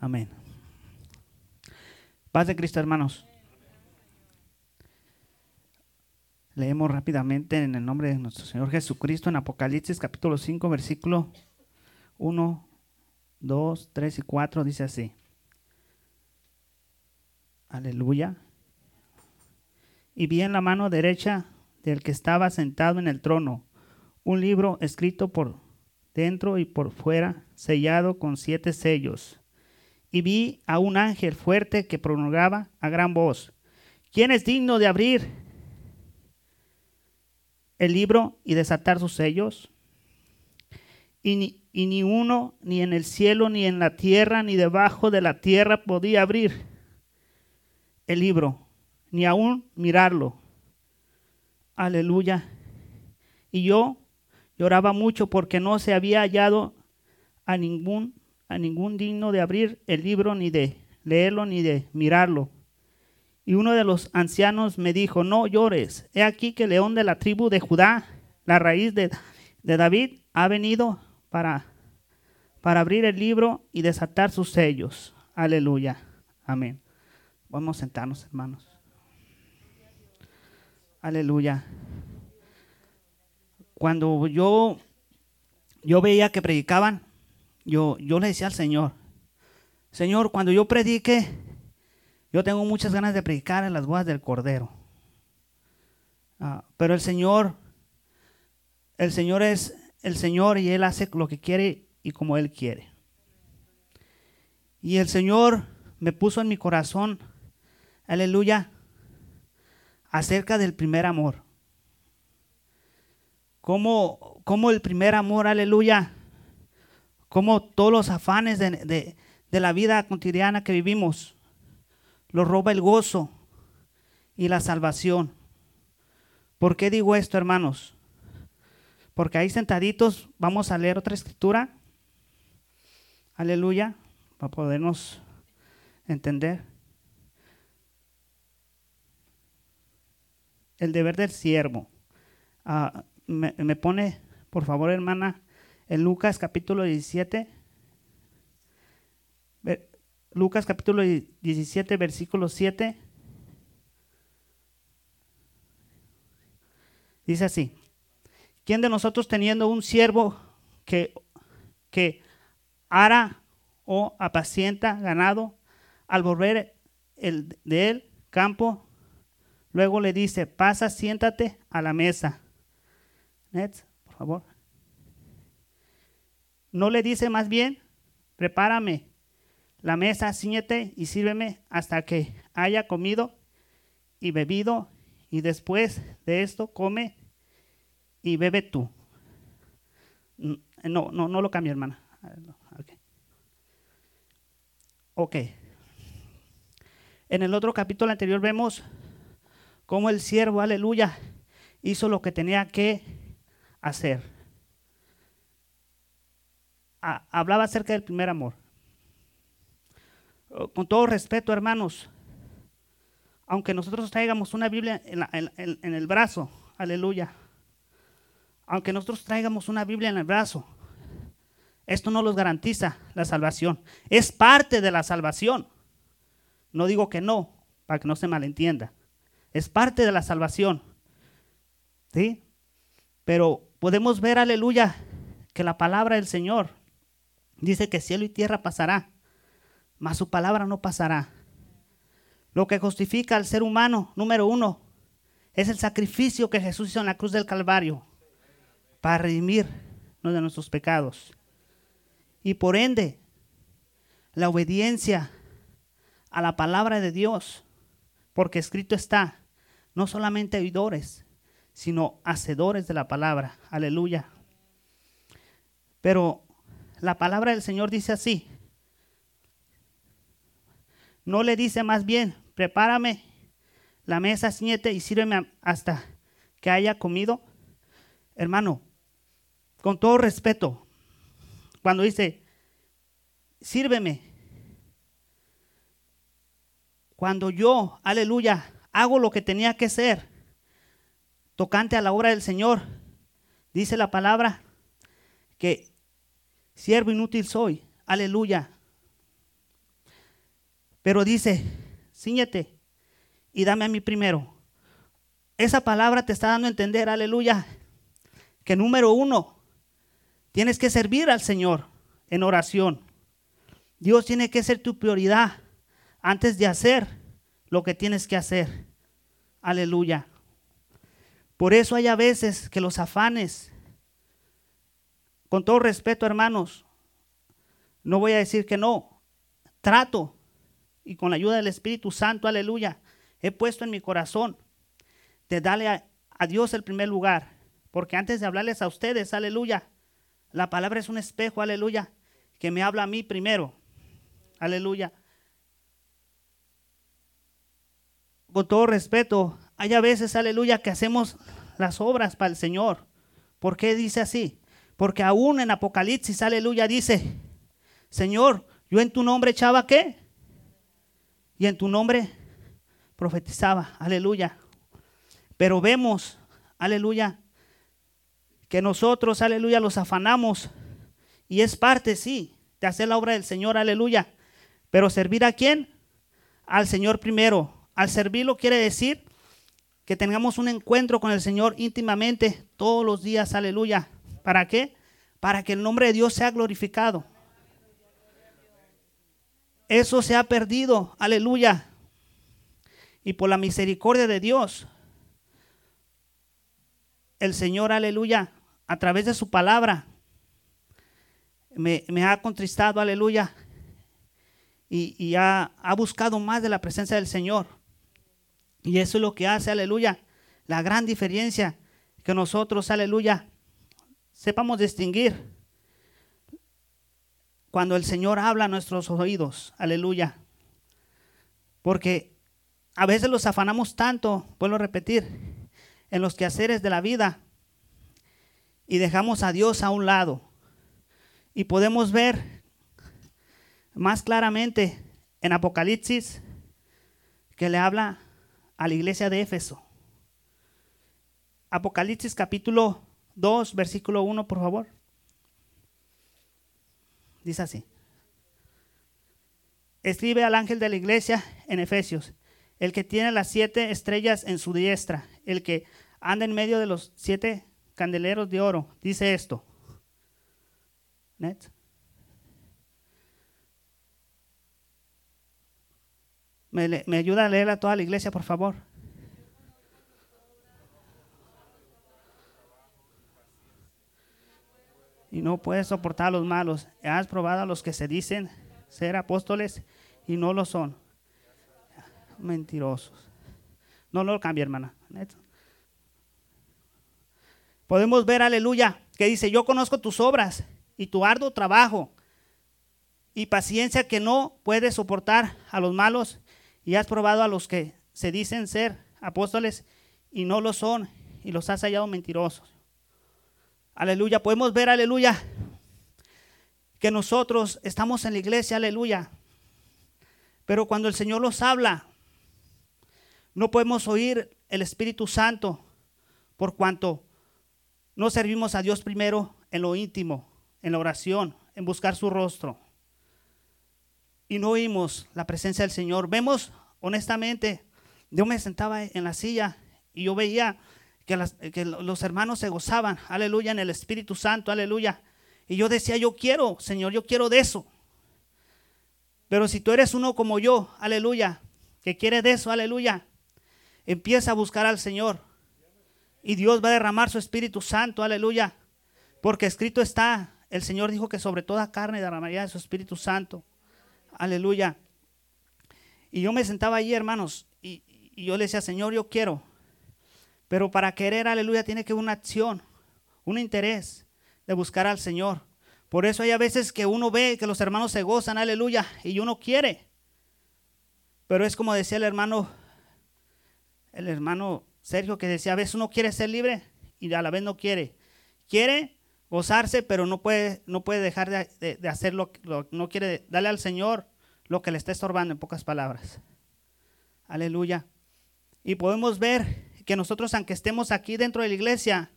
[0.00, 0.28] Amén.
[2.32, 3.26] Paz de Cristo, hermanos.
[6.54, 11.30] Leemos rápidamente en el nombre de nuestro Señor Jesucristo en Apocalipsis capítulo 5, versículo
[12.16, 12.68] 1,
[13.40, 14.64] 2, 3 y 4.
[14.64, 15.12] Dice así.
[17.68, 18.36] Aleluya.
[20.14, 21.44] Y vi en la mano derecha
[21.82, 23.64] del que estaba sentado en el trono
[24.24, 25.56] un libro escrito por
[26.14, 29.39] dentro y por fuera, sellado con siete sellos.
[30.10, 33.52] Y vi a un ángel fuerte que pronunciaba a gran voz,
[34.12, 35.28] ¿quién es digno de abrir
[37.78, 39.70] el libro y desatar sus sellos?
[41.22, 45.10] Y ni, y ni uno, ni en el cielo, ni en la tierra, ni debajo
[45.10, 46.66] de la tierra podía abrir
[48.06, 48.66] el libro,
[49.10, 50.40] ni aún mirarlo.
[51.76, 52.48] Aleluya.
[53.52, 53.96] Y yo
[54.58, 56.74] lloraba mucho porque no se había hallado
[57.46, 58.19] a ningún,
[58.50, 62.50] a ningún digno de abrir el libro, ni de leerlo, ni de mirarlo.
[63.44, 67.04] Y uno de los ancianos me dijo, no llores, he aquí que el león de
[67.04, 68.06] la tribu de Judá,
[68.44, 69.12] la raíz de,
[69.62, 70.98] de David, ha venido
[71.30, 71.64] para,
[72.60, 75.14] para abrir el libro y desatar sus sellos.
[75.36, 75.98] Aleluya.
[76.44, 76.80] Amén.
[77.48, 78.66] Vamos a sentarnos, hermanos.
[81.00, 81.64] Aleluya.
[83.74, 84.76] Cuando yo,
[85.84, 87.02] yo veía que predicaban,
[87.64, 88.92] yo, yo le decía al Señor,
[89.90, 91.28] Señor, cuando yo predique,
[92.32, 94.70] yo tengo muchas ganas de predicar en las bodas del Cordero.
[96.38, 97.56] Ah, pero el Señor,
[98.96, 102.88] el Señor es el Señor y Él hace lo que quiere y como Él quiere.
[104.80, 105.66] Y el Señor
[105.98, 107.18] me puso en mi corazón,
[108.06, 108.70] aleluya,
[110.10, 111.42] acerca del primer amor.
[113.60, 116.14] Como, como el primer amor, aleluya,
[117.30, 119.16] como todos los afanes de,
[119.50, 121.36] de, la vida cotidiana que vivimos,
[122.30, 123.30] lo roba el gozo
[124.36, 125.32] y la salvación.
[126.58, 127.94] ¿Por qué digo esto, hermanos?
[129.14, 131.70] Porque ahí sentaditos vamos a leer otra escritura.
[133.36, 133.94] Aleluya,
[134.36, 135.22] para podernos
[136.08, 136.64] entender.
[140.78, 141.86] El deber del siervo.
[143.28, 144.18] Me, me, pone,
[144.50, 145.40] por favor, hermana,
[145.90, 147.48] en Lucas capítulo 17.
[150.32, 152.96] Lucas capítulo 17, versículo 7.
[157.26, 157.72] Dice así.
[158.64, 160.38] ¿Quién de nosotros teniendo un siervo
[160.84, 161.12] que,
[161.90, 162.22] que
[162.88, 163.42] ara
[163.84, 165.58] o apacienta ganado,
[166.06, 166.76] al volver
[167.16, 168.86] el, de él campo,
[169.72, 172.40] luego le dice, pasa, siéntate a la mesa?
[173.50, 174.59] Nets, por favor.
[176.72, 177.78] No le dice más bien,
[178.36, 179.06] prepárame
[179.82, 183.34] la mesa, ciñete y sírveme hasta que haya comido
[184.20, 184.88] y bebido,
[185.30, 187.16] y después de esto come
[188.22, 188.90] y bebe tú.
[190.36, 192.00] No, no, no lo cambie, hermana.
[192.78, 192.98] Okay.
[195.14, 195.36] ok.
[197.28, 198.82] En el otro capítulo anterior vemos
[199.86, 201.16] cómo el siervo, aleluya,
[201.82, 203.02] hizo lo que tenía que
[203.80, 204.22] hacer.
[207.00, 208.54] Hablaba acerca del primer amor.
[210.74, 212.10] Con todo respeto, hermanos,
[213.46, 217.32] aunque nosotros traigamos una Biblia en el brazo, aleluya,
[218.66, 220.66] aunque nosotros traigamos una Biblia en el brazo,
[221.86, 223.80] esto no los garantiza la salvación.
[224.10, 225.66] Es parte de la salvación.
[226.72, 227.52] No digo que no,
[227.86, 228.92] para que no se malentienda.
[229.52, 230.84] Es parte de la salvación.
[232.12, 232.44] ¿Sí?
[233.24, 234.94] Pero podemos ver, aleluya,
[235.52, 236.70] que la palabra del Señor
[237.60, 239.10] dice que cielo y tierra pasará,
[239.98, 241.28] mas su palabra no pasará.
[242.52, 244.80] Lo que justifica al ser humano, número uno,
[245.54, 248.04] es el sacrificio que Jesús hizo en la cruz del Calvario
[249.00, 249.74] para redimirnos
[250.22, 251.36] de nuestros pecados.
[252.42, 253.20] Y por ende,
[254.34, 255.30] la obediencia
[256.30, 257.64] a la palabra de Dios,
[258.32, 259.40] porque escrito está,
[259.94, 261.26] no solamente oidores,
[261.72, 263.58] sino hacedores de la palabra.
[263.70, 264.30] Aleluya.
[266.00, 266.44] Pero
[267.00, 268.46] la palabra del Señor dice así.
[271.24, 273.24] No le dice más bien, prepárame
[274.04, 276.04] la mesa, ciñete y sírveme hasta
[276.60, 277.40] que haya comido.
[278.34, 278.82] Hermano,
[279.82, 280.86] con todo respeto,
[281.82, 282.42] cuando dice,
[283.60, 284.22] sírveme,
[287.16, 290.28] cuando yo, aleluya, hago lo que tenía que ser,
[291.54, 292.82] tocante a la obra del Señor,
[293.72, 294.62] dice la palabra,
[295.58, 295.89] que
[296.80, 298.70] siervo inútil soy, aleluya.
[301.02, 301.62] Pero dice,
[302.14, 302.74] ciñete
[303.52, 304.54] y dame a mí primero.
[305.58, 307.66] Esa palabra te está dando a entender, aleluya,
[308.64, 309.58] que número uno,
[310.52, 311.86] tienes que servir al Señor
[312.30, 313.02] en oración.
[313.98, 315.58] Dios tiene que ser tu prioridad
[316.22, 317.06] antes de hacer
[317.68, 318.86] lo que tienes que hacer.
[319.60, 320.26] Aleluya.
[321.58, 323.69] Por eso hay a veces que los afanes,
[325.50, 326.86] con todo respeto hermanos,
[328.04, 329.20] no voy a decir que no,
[329.80, 330.36] trato
[331.04, 333.00] y con la ayuda del Espíritu Santo, aleluya,
[333.40, 334.56] he puesto en mi corazón
[335.48, 337.58] de darle a, a Dios el primer lugar.
[337.90, 339.88] Porque antes de hablarles a ustedes, aleluya,
[340.52, 342.12] la palabra es un espejo, aleluya,
[342.60, 343.74] que me habla a mí primero.
[344.60, 345.12] Aleluya.
[348.52, 351.36] Con todo respeto, hay a veces, aleluya, que hacemos
[351.76, 353.04] las obras para el Señor.
[353.58, 354.59] ¿Por qué dice así?
[355.00, 357.32] Porque aún en Apocalipsis, aleluya, dice,
[358.10, 360.14] Señor, yo en tu nombre echaba qué?
[361.56, 362.30] Y en tu nombre
[363.16, 364.58] profetizaba, aleluya.
[365.56, 366.36] Pero vemos,
[366.76, 367.40] aleluya,
[368.68, 370.68] que nosotros, aleluya, los afanamos.
[371.48, 374.28] Y es parte, sí, de hacer la obra del Señor, aleluya.
[374.90, 375.88] Pero servir a quién?
[376.66, 377.88] Al Señor primero.
[377.94, 379.24] Al servirlo quiere decir
[380.04, 384.10] que tengamos un encuentro con el Señor íntimamente todos los días, aleluya.
[384.50, 384.96] ¿Para qué?
[385.38, 387.24] Para que el nombre de Dios sea glorificado.
[389.88, 391.86] Eso se ha perdido, aleluya.
[393.22, 394.88] Y por la misericordia de Dios,
[397.38, 398.50] el Señor, aleluya,
[398.88, 400.06] a través de su palabra,
[401.76, 403.54] me, ha contristado, aleluya,
[404.88, 407.68] y, ha, buscado más de la presencia del Señor.
[408.82, 410.18] Y eso es lo que hace, aleluya,
[410.66, 411.78] la gran diferencia
[412.24, 413.46] que nosotros, aleluya,
[414.40, 415.52] sepamos distinguir
[417.70, 420.38] cuando el Señor habla a nuestros oídos, aleluya.
[421.82, 422.34] Porque
[422.94, 425.68] a veces los afanamos tanto, vuelvo a repetir,
[426.10, 427.40] en los quehaceres de la vida
[428.86, 430.50] y dejamos a Dios a un lado.
[431.52, 432.62] Y podemos ver
[433.92, 435.04] más claramente
[435.42, 436.40] en Apocalipsis
[437.56, 438.20] que le habla
[438.78, 439.82] a la iglesia de Éfeso.
[441.68, 443.09] Apocalipsis capítulo
[443.40, 444.86] 2, versículo 1, por favor.
[447.42, 447.84] Dice así.
[450.02, 452.34] Escribe al ángel de la iglesia en Efesios,
[452.78, 455.84] el que tiene las siete estrellas en su diestra, el que
[456.20, 459.64] anda en medio de los siete candeleros de oro, dice esto.
[466.70, 468.76] ¿Me, ¿Me, ayuda a leer a toda la iglesia, por favor?
[475.40, 476.88] No puedes soportar a los malos.
[477.02, 478.50] Has probado a los que se dicen
[478.88, 479.82] ser apóstoles
[480.26, 480.96] y no lo son.
[482.38, 483.28] Mentirosos.
[484.12, 484.94] No lo cambie, hermana.
[487.86, 490.64] Podemos ver, aleluya, que dice, yo conozco tus obras
[490.96, 492.12] y tu arduo trabajo
[493.34, 496.40] y paciencia que no puedes soportar a los malos
[496.84, 499.84] y has probado a los que se dicen ser apóstoles
[500.30, 501.08] y no lo son
[501.42, 502.74] y los has hallado mentirosos.
[503.94, 505.42] Aleluya, podemos ver, aleluya,
[506.98, 509.30] que nosotros estamos en la iglesia, aleluya,
[510.64, 512.06] pero cuando el Señor los habla,
[513.54, 515.84] no podemos oír el Espíritu Santo
[516.56, 517.24] por cuanto
[518.14, 520.48] no servimos a Dios primero en lo íntimo,
[520.82, 522.78] en la oración, en buscar su rostro.
[524.48, 526.28] Y no oímos la presencia del Señor.
[526.28, 527.84] Vemos, honestamente,
[528.30, 529.78] yo me sentaba en la silla
[530.12, 530.78] y yo veía
[531.72, 535.22] que, los hermanos se gozaban, aleluya, en el Espíritu Santo, aleluya.
[535.68, 537.86] Y yo decía, yo quiero, Señor, yo quiero de eso.
[539.48, 541.60] Pero si tú eres uno como yo, aleluya,
[542.02, 543.26] que quiere de eso, aleluya,
[544.06, 545.40] empieza a buscar al Señor.
[546.42, 548.74] Y Dios va a derramar su Espíritu Santo, aleluya.
[549.42, 553.64] Porque escrito está, el Señor dijo que sobre toda carne derramaría de su Espíritu Santo.
[554.32, 554.96] Aleluya.
[556.30, 558.02] Y yo me sentaba allí, hermanos, y,
[558.36, 559.62] yo le decía, Señor, yo quiero.
[560.70, 562.80] Pero para querer, aleluya, tiene que haber una acción,
[563.42, 564.24] un interés
[564.68, 565.66] de buscar al Señor.
[566.08, 569.40] Por eso hay a veces que uno ve que los hermanos se gozan, aleluya, y
[569.40, 570.06] uno quiere.
[571.48, 572.70] Pero es como decía el hermano,
[574.12, 576.84] el hermano Sergio que decía, a veces uno quiere ser libre
[577.18, 578.14] y a la vez no quiere.
[578.68, 582.52] Quiere gozarse, pero no puede, no puede dejar de, de, hacer lo,
[582.92, 584.28] no quiere darle al Señor
[584.66, 586.40] lo que le está estorbando, en pocas palabras.
[587.48, 588.06] Aleluya.
[588.84, 592.30] Y podemos ver que nosotros, aunque estemos aquí dentro de la iglesia,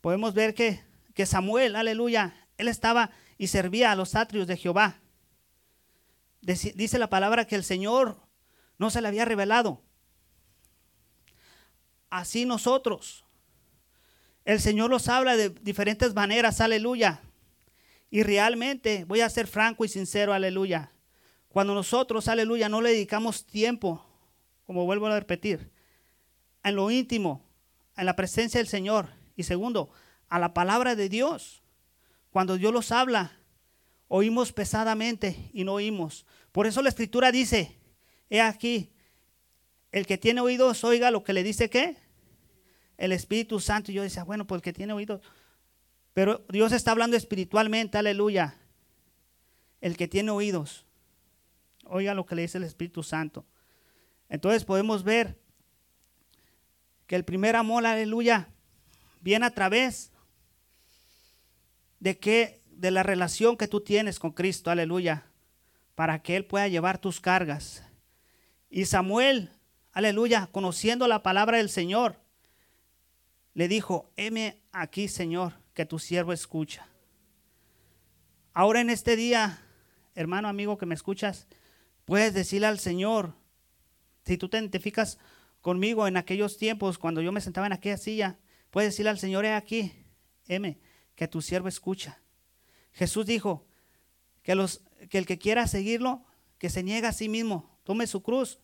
[0.00, 0.82] podemos ver que,
[1.14, 5.00] que Samuel, aleluya, él estaba y servía a los atrios de Jehová.
[6.40, 8.18] dice la palabra que el Señor
[8.78, 9.82] no se le había revelado.
[12.10, 13.24] Así nosotros.
[14.44, 17.20] El Señor nos habla de diferentes maneras, aleluya.
[18.10, 20.90] Y realmente, voy a ser franco y sincero, aleluya.
[21.48, 24.07] Cuando nosotros, aleluya, no le dedicamos tiempo,
[24.68, 25.70] como vuelvo a repetir,
[26.62, 27.42] en lo íntimo,
[27.96, 29.08] en la presencia del Señor.
[29.34, 29.88] Y segundo,
[30.28, 31.62] a la palabra de Dios.
[32.28, 33.32] Cuando Dios los habla,
[34.08, 36.26] oímos pesadamente y no oímos.
[36.52, 37.78] Por eso la escritura dice,
[38.28, 38.92] he aquí,
[39.90, 41.96] el que tiene oídos, oiga lo que le dice qué?
[42.98, 43.90] El Espíritu Santo.
[43.90, 45.22] Y yo decía, bueno, pues el que tiene oídos.
[46.12, 48.54] Pero Dios está hablando espiritualmente, aleluya.
[49.80, 50.84] El que tiene oídos,
[51.84, 53.46] oiga lo que le dice el Espíritu Santo.
[54.28, 55.38] Entonces podemos ver
[57.06, 58.48] que el primer amor, aleluya,
[59.20, 60.12] viene a través
[62.00, 65.26] de que de la relación que tú tienes con Cristo, aleluya,
[65.94, 67.82] para que él pueda llevar tus cargas.
[68.70, 69.50] Y Samuel,
[69.92, 72.20] aleluya, conociendo la palabra del Señor,
[73.54, 76.86] le dijo, heme aquí, Señor, que tu siervo escucha.
[78.52, 79.60] Ahora en este día,
[80.14, 81.48] hermano, amigo que me escuchas,
[82.04, 83.34] puedes decirle al Señor,
[84.28, 85.18] si tú te identificas
[85.62, 88.38] conmigo en aquellos tiempos, cuando yo me sentaba en aquella silla,
[88.70, 90.04] puedes decirle al Señor, he aquí,
[90.46, 90.78] heme,
[91.14, 92.20] que tu siervo escucha.
[92.92, 93.66] Jesús dijo
[94.42, 96.26] que el que quiera seguirlo,
[96.58, 98.60] que se niegue a sí mismo, tome su cruz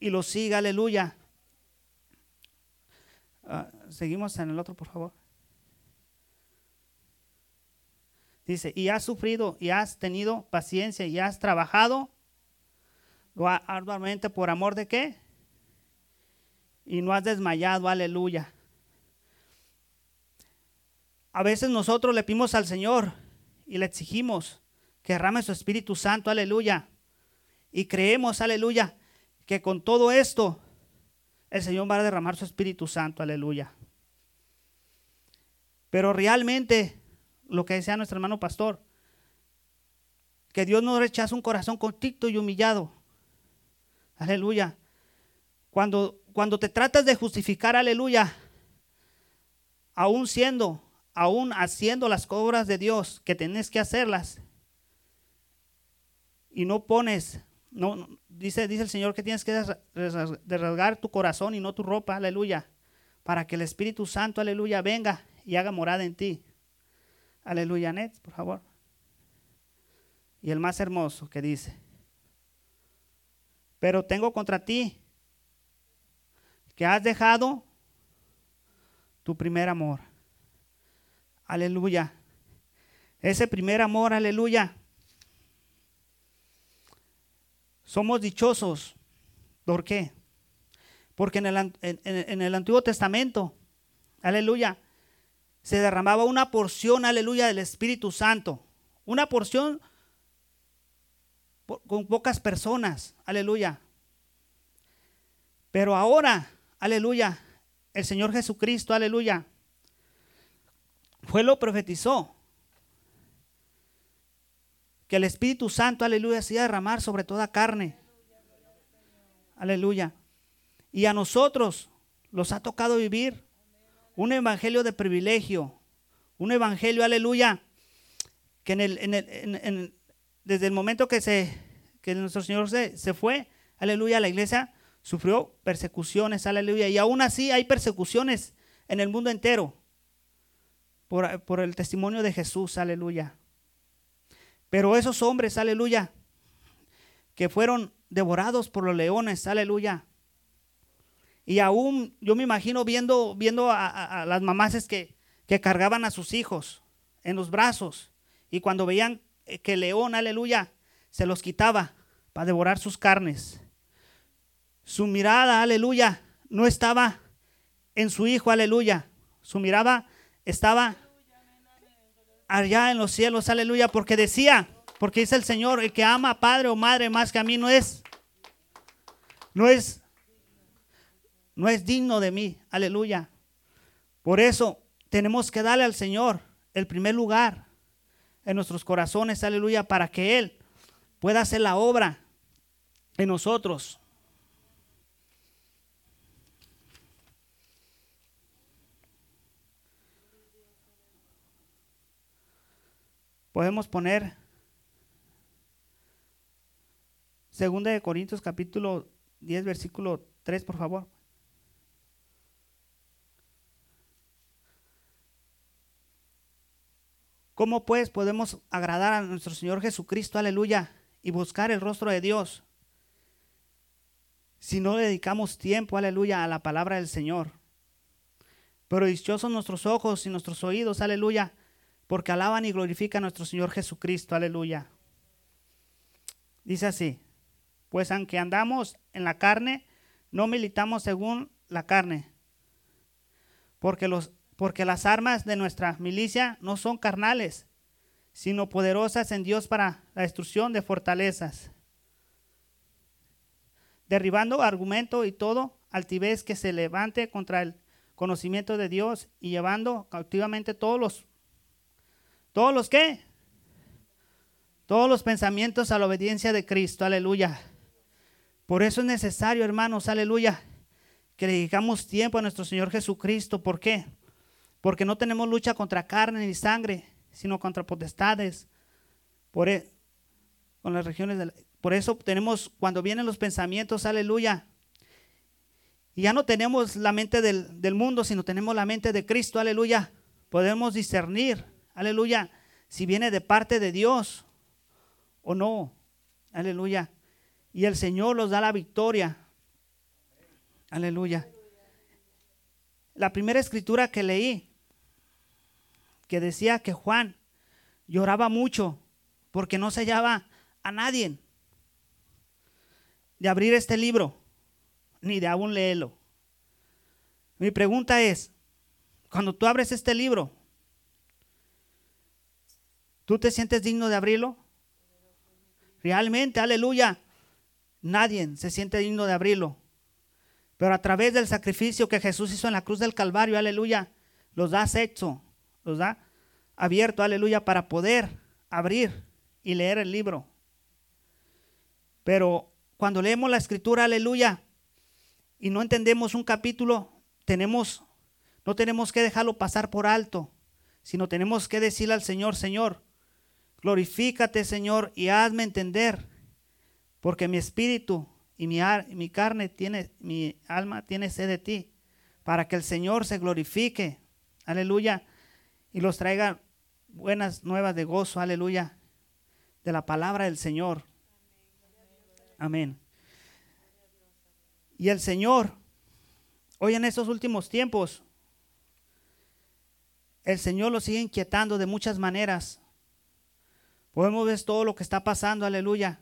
[0.00, 1.16] y lo siga, aleluya.
[3.44, 5.12] Ah, seguimos en el otro, por favor.
[8.46, 12.10] Dice, y has sufrido y has tenido paciencia y has trabajado
[13.36, 15.16] arduamente por amor de qué?
[16.84, 18.52] Y no has desmayado, aleluya.
[21.32, 23.12] A veces nosotros le pedimos al Señor
[23.66, 24.60] y le exigimos
[25.02, 26.88] que derrame su Espíritu Santo, aleluya.
[27.70, 28.96] Y creemos, aleluya,
[29.46, 30.60] que con todo esto
[31.50, 33.72] el Señor va a derramar su Espíritu Santo, aleluya.
[35.88, 37.00] Pero realmente,
[37.48, 38.80] lo que decía nuestro hermano pastor,
[40.52, 42.92] que Dios no rechaza un corazón contrito y humillado.
[44.20, 44.76] Aleluya.
[45.70, 48.36] Cuando, cuando te tratas de justificar, aleluya,
[49.96, 50.80] aún siendo
[51.14, 54.40] aún haciendo las obras de Dios que tenés que hacerlas
[56.50, 59.62] y no pones, no, dice, dice el Señor que tienes que
[60.46, 62.68] rasgar tu corazón y no tu ropa, aleluya,
[63.22, 66.42] para que el Espíritu Santo, aleluya, venga y haga morada en ti.
[67.44, 68.62] Aleluya, Net, por favor.
[70.42, 71.76] Y el más hermoso que dice,
[73.80, 75.00] pero tengo contra ti
[76.76, 77.64] que has dejado
[79.22, 80.00] tu primer amor.
[81.46, 82.12] Aleluya.
[83.20, 84.76] Ese primer amor, aleluya.
[87.84, 88.94] Somos dichosos.
[89.64, 90.12] ¿Por qué?
[91.14, 93.54] Porque en el, en el Antiguo Testamento,
[94.22, 94.78] aleluya,
[95.62, 98.64] se derramaba una porción, aleluya, del Espíritu Santo.
[99.04, 99.80] Una porción
[101.78, 103.80] con pocas personas, aleluya.
[105.70, 107.38] Pero ahora, aleluya,
[107.94, 109.46] el Señor Jesucristo, aleluya,
[111.22, 112.34] fue lo profetizó.
[115.06, 117.96] Que el Espíritu Santo, aleluya, se derramar sobre toda carne.
[119.56, 120.14] Aleluya.
[120.92, 121.90] Y a nosotros
[122.30, 123.44] nos ha tocado vivir
[124.16, 125.80] un evangelio de privilegio.
[126.38, 127.62] Un evangelio, aleluya,
[128.64, 129.94] que en el,
[130.44, 131.56] desde el momento que, se,
[132.00, 136.88] que nuestro Señor se, se fue, aleluya, la iglesia sufrió persecuciones, aleluya.
[136.88, 138.54] Y aún así hay persecuciones
[138.88, 139.80] en el mundo entero
[141.08, 143.34] por, el testimonio de Jesús, aleluya.
[144.68, 146.12] Pero esos hombres, aleluya,
[147.34, 150.06] que fueron devorados por los leones, aleluya.
[151.44, 155.16] Y aún yo me imagino viendo, viendo a, las mamás que,
[155.46, 156.82] que cargaban a sus hijos
[157.24, 158.12] en los brazos
[158.48, 159.20] y cuando veían
[159.58, 160.72] que león, aleluya,
[161.10, 161.94] se los quitaba
[162.32, 163.60] para devorar sus carnes.
[164.84, 167.20] Su mirada, aleluya, no estaba
[167.94, 169.08] en su hijo, aleluya.
[169.42, 170.06] Su mirada
[170.44, 170.96] estaba
[172.48, 176.40] allá en los cielos, aleluya, porque decía, porque dice el Señor, el que ama a
[176.40, 178.02] padre o madre más que a mí no es,
[179.54, 180.02] no es,
[181.54, 183.30] no es digno de mí, aleluya.
[184.22, 186.40] Por eso tenemos que darle al Señor
[186.74, 187.69] el primer lugar
[188.50, 190.58] en nuestros corazones, aleluya, para que Él
[191.20, 192.18] pueda hacer la obra
[193.16, 194.00] en nosotros.
[203.52, 204.34] Podemos poner
[207.52, 209.06] Segunda de Corintios capítulo
[209.40, 211.06] 10, versículo 3, por favor.
[217.60, 222.62] ¿Cómo pues podemos agradar a nuestro Señor Jesucristo, aleluya, y buscar el rostro de Dios
[224.58, 227.50] si no dedicamos tiempo, aleluya, a la palabra del Señor?
[228.88, 231.52] Pero dichosos nuestros ojos y nuestros oídos, aleluya,
[232.06, 234.86] porque alaban y glorifican a nuestro Señor Jesucristo, aleluya.
[236.64, 237.20] Dice así,
[237.90, 239.84] pues aunque andamos en la carne,
[240.30, 242.32] no militamos según la carne,
[243.78, 247.64] porque, los, porque las armas de nuestra milicia no son carnales,
[248.34, 251.70] sino poderosas en Dios para la destrucción de fortalezas,
[254.06, 257.74] derribando argumento y todo altivez que se levante contra el
[258.14, 261.24] conocimiento de Dios y llevando cautivamente todos los,
[262.52, 263.24] todos los que,
[264.84, 267.62] todos los pensamientos a la obediencia de Cristo, aleluya.
[268.66, 270.62] Por eso es necesario, hermanos, aleluya,
[271.38, 273.62] que le dedicamos tiempo a nuestro Señor Jesucristo.
[273.62, 274.04] ¿Por qué?
[274.80, 278.68] Porque no tenemos lucha contra carne ni sangre, sino contra potestades.
[279.50, 279.92] Por, e,
[280.82, 284.66] con las regiones por eso tenemos, cuando vienen los pensamientos, aleluya,
[286.14, 289.60] y ya no tenemos la mente del, del, mundo, sino tenemos la mente de Cristo,
[289.60, 290.12] aleluya.
[290.48, 292.50] Podemos discernir, aleluya,
[292.88, 294.44] si viene de parte de Dios
[295.42, 295.94] o no,
[296.52, 297.10] aleluya
[297.72, 299.36] y el Señor los da la victoria.
[300.90, 301.48] Aleluya.
[303.14, 304.69] La primera escritura que leí,
[306.30, 307.34] que decía que Juan
[308.06, 309.00] lloraba mucho
[309.50, 310.46] porque no se hallaba
[310.84, 311.40] a nadie
[313.40, 314.40] de abrir este libro,
[315.22, 316.16] ni de aún leerlo.
[317.58, 318.52] Mi pregunta es,
[319.28, 320.52] cuando tú abres este libro,
[323.24, 324.56] ¿tú te sientes digno de abrirlo?
[326.00, 327.18] Realmente, aleluya.
[328.02, 329.78] Nadie se siente digno de abrirlo.
[330.76, 334.12] Pero a través del sacrificio que Jesús hizo en la cruz del Calvario, aleluya,
[334.54, 335.42] los da hecho,
[335.84, 336.18] los da
[336.76, 338.28] abierto, aleluya, para poder
[338.70, 339.24] abrir
[339.62, 340.46] y leer el libro.
[342.24, 344.62] Pero cuando leemos la escritura, aleluya,
[345.58, 347.12] y no entendemos un capítulo,
[347.44, 348.02] tenemos,
[348.64, 350.50] no tenemos que dejarlo pasar por alto,
[351.02, 353.02] sino tenemos que decirle al Señor, Señor,
[353.82, 356.28] glorifícate, Señor, y hazme entender
[357.20, 361.92] porque mi espíritu y mi, mi carne tiene, mi alma tiene sed de ti,
[362.42, 364.18] para que el Señor se glorifique,
[364.64, 365.24] aleluya,
[365.92, 366.60] y los traiga
[367.08, 368.96] buenas nuevas de gozo, aleluya,
[369.84, 371.04] de la palabra del Señor.
[372.58, 372.98] Amén.
[374.98, 375.72] Y el Señor,
[376.78, 378.22] hoy en estos últimos tiempos,
[380.44, 382.80] el Señor lo sigue inquietando de muchas maneras.
[384.12, 386.20] Podemos ver todo lo que está pasando, aleluya.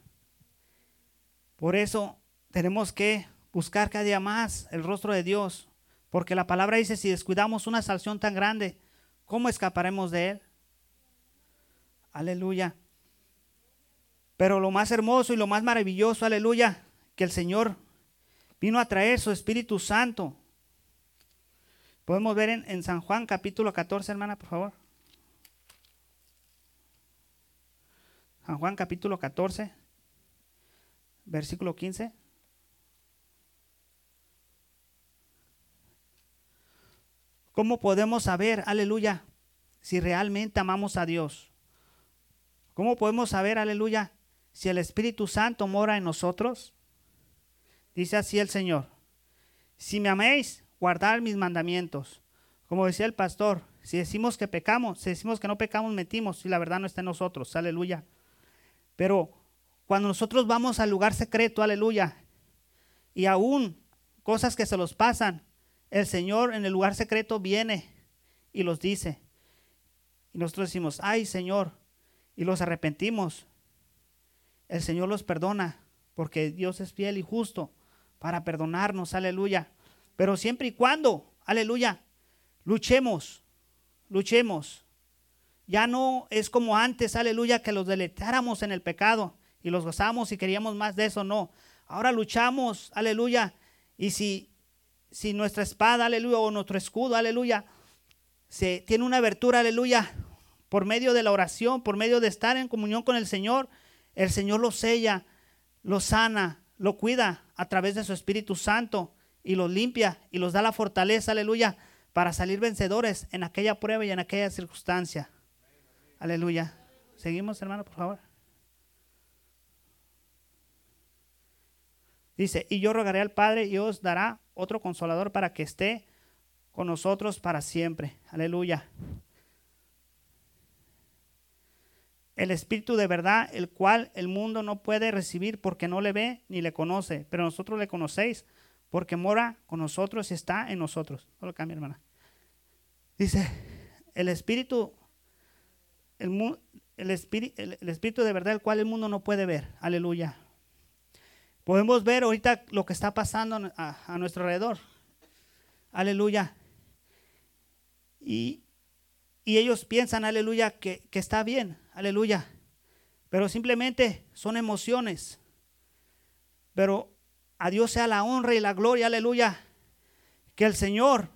[1.57, 2.19] Por eso
[2.51, 5.69] tenemos que buscar cada día más el rostro de Dios,
[6.11, 8.79] porque la palabra dice, si descuidamos una salvación tan grande,
[9.29, 10.43] ¿cómo escaparemos de él?
[12.13, 12.75] Aleluya.
[14.37, 16.83] Pero lo más hermoso y lo más maravilloso, aleluya,
[17.15, 17.77] que el Señor
[18.61, 20.35] vino a traer su Espíritu Santo.
[22.05, 24.73] Podemos ver en, San Juan capítulo 14, hermana, por favor.
[28.45, 29.79] San Juan capítulo 14
[31.29, 32.13] versículo 15.
[37.59, 39.25] ¿Cómo podemos saber, aleluya,
[39.81, 41.51] si realmente amamos a Dios?
[42.73, 44.13] ¿Cómo podemos saber, aleluya,
[44.53, 46.73] si el Espíritu Santo mora en nosotros?
[47.97, 48.87] Dice así el Señor,
[49.77, 52.23] si me améis, guardar mis mandamientos.
[52.69, 56.49] Como decía el pastor, si decimos que pecamos, si decimos que no pecamos, metimos, si
[56.49, 58.05] la verdad no está en nosotros, aleluya.
[58.95, 59.33] Pero
[59.89, 62.19] cuando nosotros vamos al lugar secreto, aleluya,
[63.15, 63.83] y aún
[64.23, 65.43] cosas que se los pasan,
[65.91, 67.89] el Señor en el lugar secreto viene
[68.53, 69.21] y los dice.
[70.33, 71.73] Y nosotros decimos, ay Señor,
[72.37, 73.47] y los arrepentimos.
[74.69, 75.81] El Señor los perdona,
[76.15, 77.73] porque Dios es fiel y justo
[78.19, 79.71] para perdonarnos, aleluya.
[80.17, 82.03] Pero siempre y cuando, aleluya,
[82.65, 83.43] luchemos,
[84.09, 84.85] luchemos.
[85.67, 90.33] Ya no es como antes, aleluya, que los deletáramos en el pecado y los gozamos
[90.33, 91.51] y queríamos más de eso, no.
[91.87, 93.55] Ahora luchamos, aleluya.
[93.97, 94.51] Y si,
[95.11, 97.65] si nuestra espada, aleluya, o nuestro escudo, aleluya,
[98.49, 100.13] se tiene una abertura, aleluya,
[100.69, 103.69] por medio de la oración, por medio de estar en comunión con el Señor,
[104.15, 105.25] el Señor lo sella,
[105.83, 110.53] lo sana, lo cuida a través de su Espíritu Santo y los limpia y los
[110.53, 111.77] da la fortaleza, aleluya,
[112.13, 115.31] para salir vencedores en aquella prueba y en aquella circunstancia.
[116.19, 116.75] Aleluya.
[117.17, 118.28] Seguimos, hermano, por favor.
[122.39, 126.07] Dice, y yo rogaré al Padre y os dará otro consolador para que esté
[126.71, 128.17] con nosotros para siempre.
[128.31, 128.89] Aleluya.
[132.37, 136.45] El Espíritu de verdad, el cual el mundo no puede recibir porque no le ve
[136.49, 138.47] ni le conoce, pero nosotros le conocéis
[138.89, 141.27] porque mora con nosotros y está en nosotros.
[141.41, 142.01] No lo cambia, hermana.
[143.19, 143.51] Dice,
[144.15, 144.95] el Espíritu,
[146.21, 146.57] el,
[146.97, 149.67] el, espíritu, el Espíritu de verdad, el cual el mundo no puede ver.
[149.81, 150.37] Aleluya.
[151.69, 154.79] Podemos ver ahorita lo que está pasando a, nuestro alrededor.
[155.93, 156.55] Aleluya.
[158.23, 158.63] Y,
[159.45, 162.47] ellos piensan, aleluya, que, que está bien, aleluya.
[163.29, 165.41] Pero simplemente son emociones.
[166.75, 167.13] Pero
[167.59, 169.61] a Dios sea la honra y la gloria, aleluya.
[170.55, 171.29] Que el Señor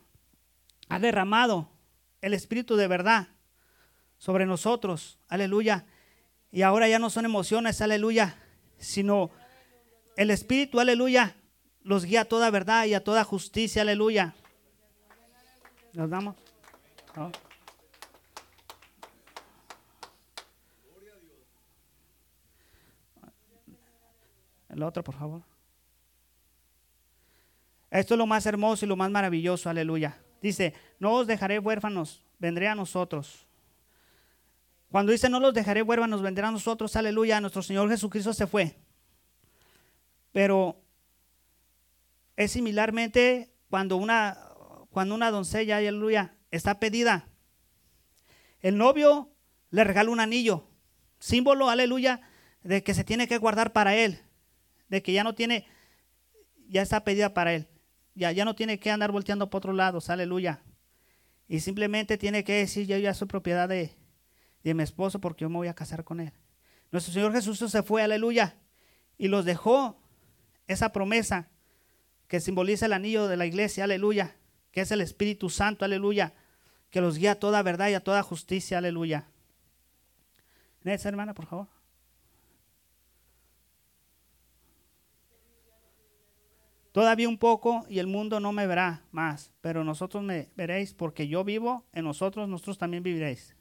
[0.88, 1.68] ha derramado
[2.22, 3.28] el Espíritu de verdad
[4.16, 5.84] sobre nosotros, aleluya.
[6.50, 8.38] Y ahora ya no son emociones, aleluya,
[8.78, 9.30] sino
[10.22, 11.36] el Espíritu, aleluya,
[11.82, 14.34] los guía a toda verdad y a toda justicia, aleluya.
[15.92, 16.36] ¿Nos damos?
[24.70, 25.42] El otro, por favor.
[27.90, 30.18] Esto es lo más hermoso y lo más maravilloso, aleluya.
[30.40, 33.46] Dice, no os dejaré huérfanos, vendré a nosotros.
[34.90, 38.76] Cuando dice, no los dejaré huérfanos, vendré a nosotros, aleluya, nuestro Señor Jesucristo se fue.
[40.32, 40.82] Pero
[42.36, 44.38] es similarmente cuando una,
[44.90, 47.28] cuando una doncella, aleluya, está pedida.
[48.60, 49.30] El novio
[49.70, 50.68] le regala un anillo,
[51.18, 52.20] símbolo, aleluya,
[52.62, 54.20] de que se tiene que guardar para él,
[54.88, 55.66] de que ya no tiene,
[56.68, 57.68] ya está pedida para él,
[58.14, 60.62] ya, ya no tiene que andar volteando por otro lado, aleluya.
[61.48, 63.96] Y simplemente tiene que decir, yo ya soy propiedad de,
[64.62, 66.32] de mi esposo porque yo me voy a casar con él.
[66.90, 68.56] Nuestro Señor Jesús se fue, aleluya,
[69.18, 70.01] y los dejó
[70.72, 71.48] esa promesa
[72.28, 74.36] que simboliza el anillo de la iglesia, aleluya,
[74.70, 76.34] que es el Espíritu Santo, aleluya,
[76.90, 79.28] que los guía a toda verdad y a toda justicia, aleluya.
[80.84, 81.68] esa hermana, por favor.
[86.92, 91.26] Todavía un poco y el mundo no me verá más, pero nosotros me veréis porque
[91.26, 93.56] yo vivo, en nosotros, nosotros también viviréis.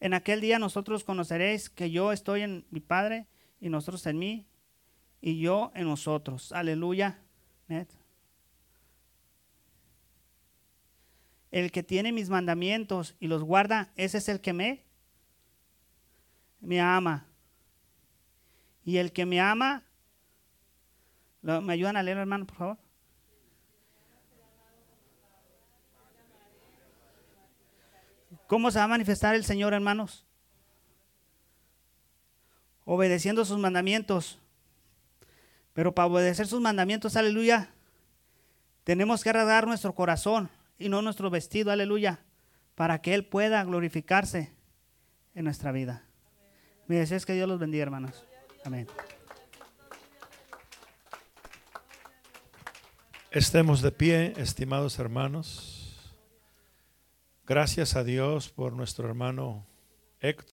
[0.00, 3.26] En aquel día nosotros conoceréis que yo estoy en mi Padre
[3.60, 4.46] y nosotros en mí
[5.20, 6.52] y yo en nosotros.
[6.52, 7.18] Aleluya.
[11.50, 14.84] El que tiene mis mandamientos y los guarda, ese es el que me,
[16.60, 17.26] me ama.
[18.84, 19.82] Y el que me ama,
[21.40, 22.78] ¿me ayudan a leer, hermano, por favor?
[28.46, 30.26] ¿Cómo se va a manifestar el Señor, hermanos?
[32.84, 34.38] Obedeciendo sus mandamientos.
[35.72, 37.70] Pero para obedecer sus mandamientos, aleluya,
[38.84, 42.20] tenemos que rasgar nuestro corazón y no nuestro vestido, aleluya,
[42.74, 44.52] para que Él pueda glorificarse
[45.34, 46.04] en nuestra vida.
[46.86, 48.24] Mi deseo es que Dios los bendiga, hermanos.
[48.64, 48.86] Amén.
[53.30, 56.14] Estemos de pie, estimados hermanos.
[57.46, 59.66] Gracias a Dios por nuestro hermano
[60.20, 60.53] Héctor.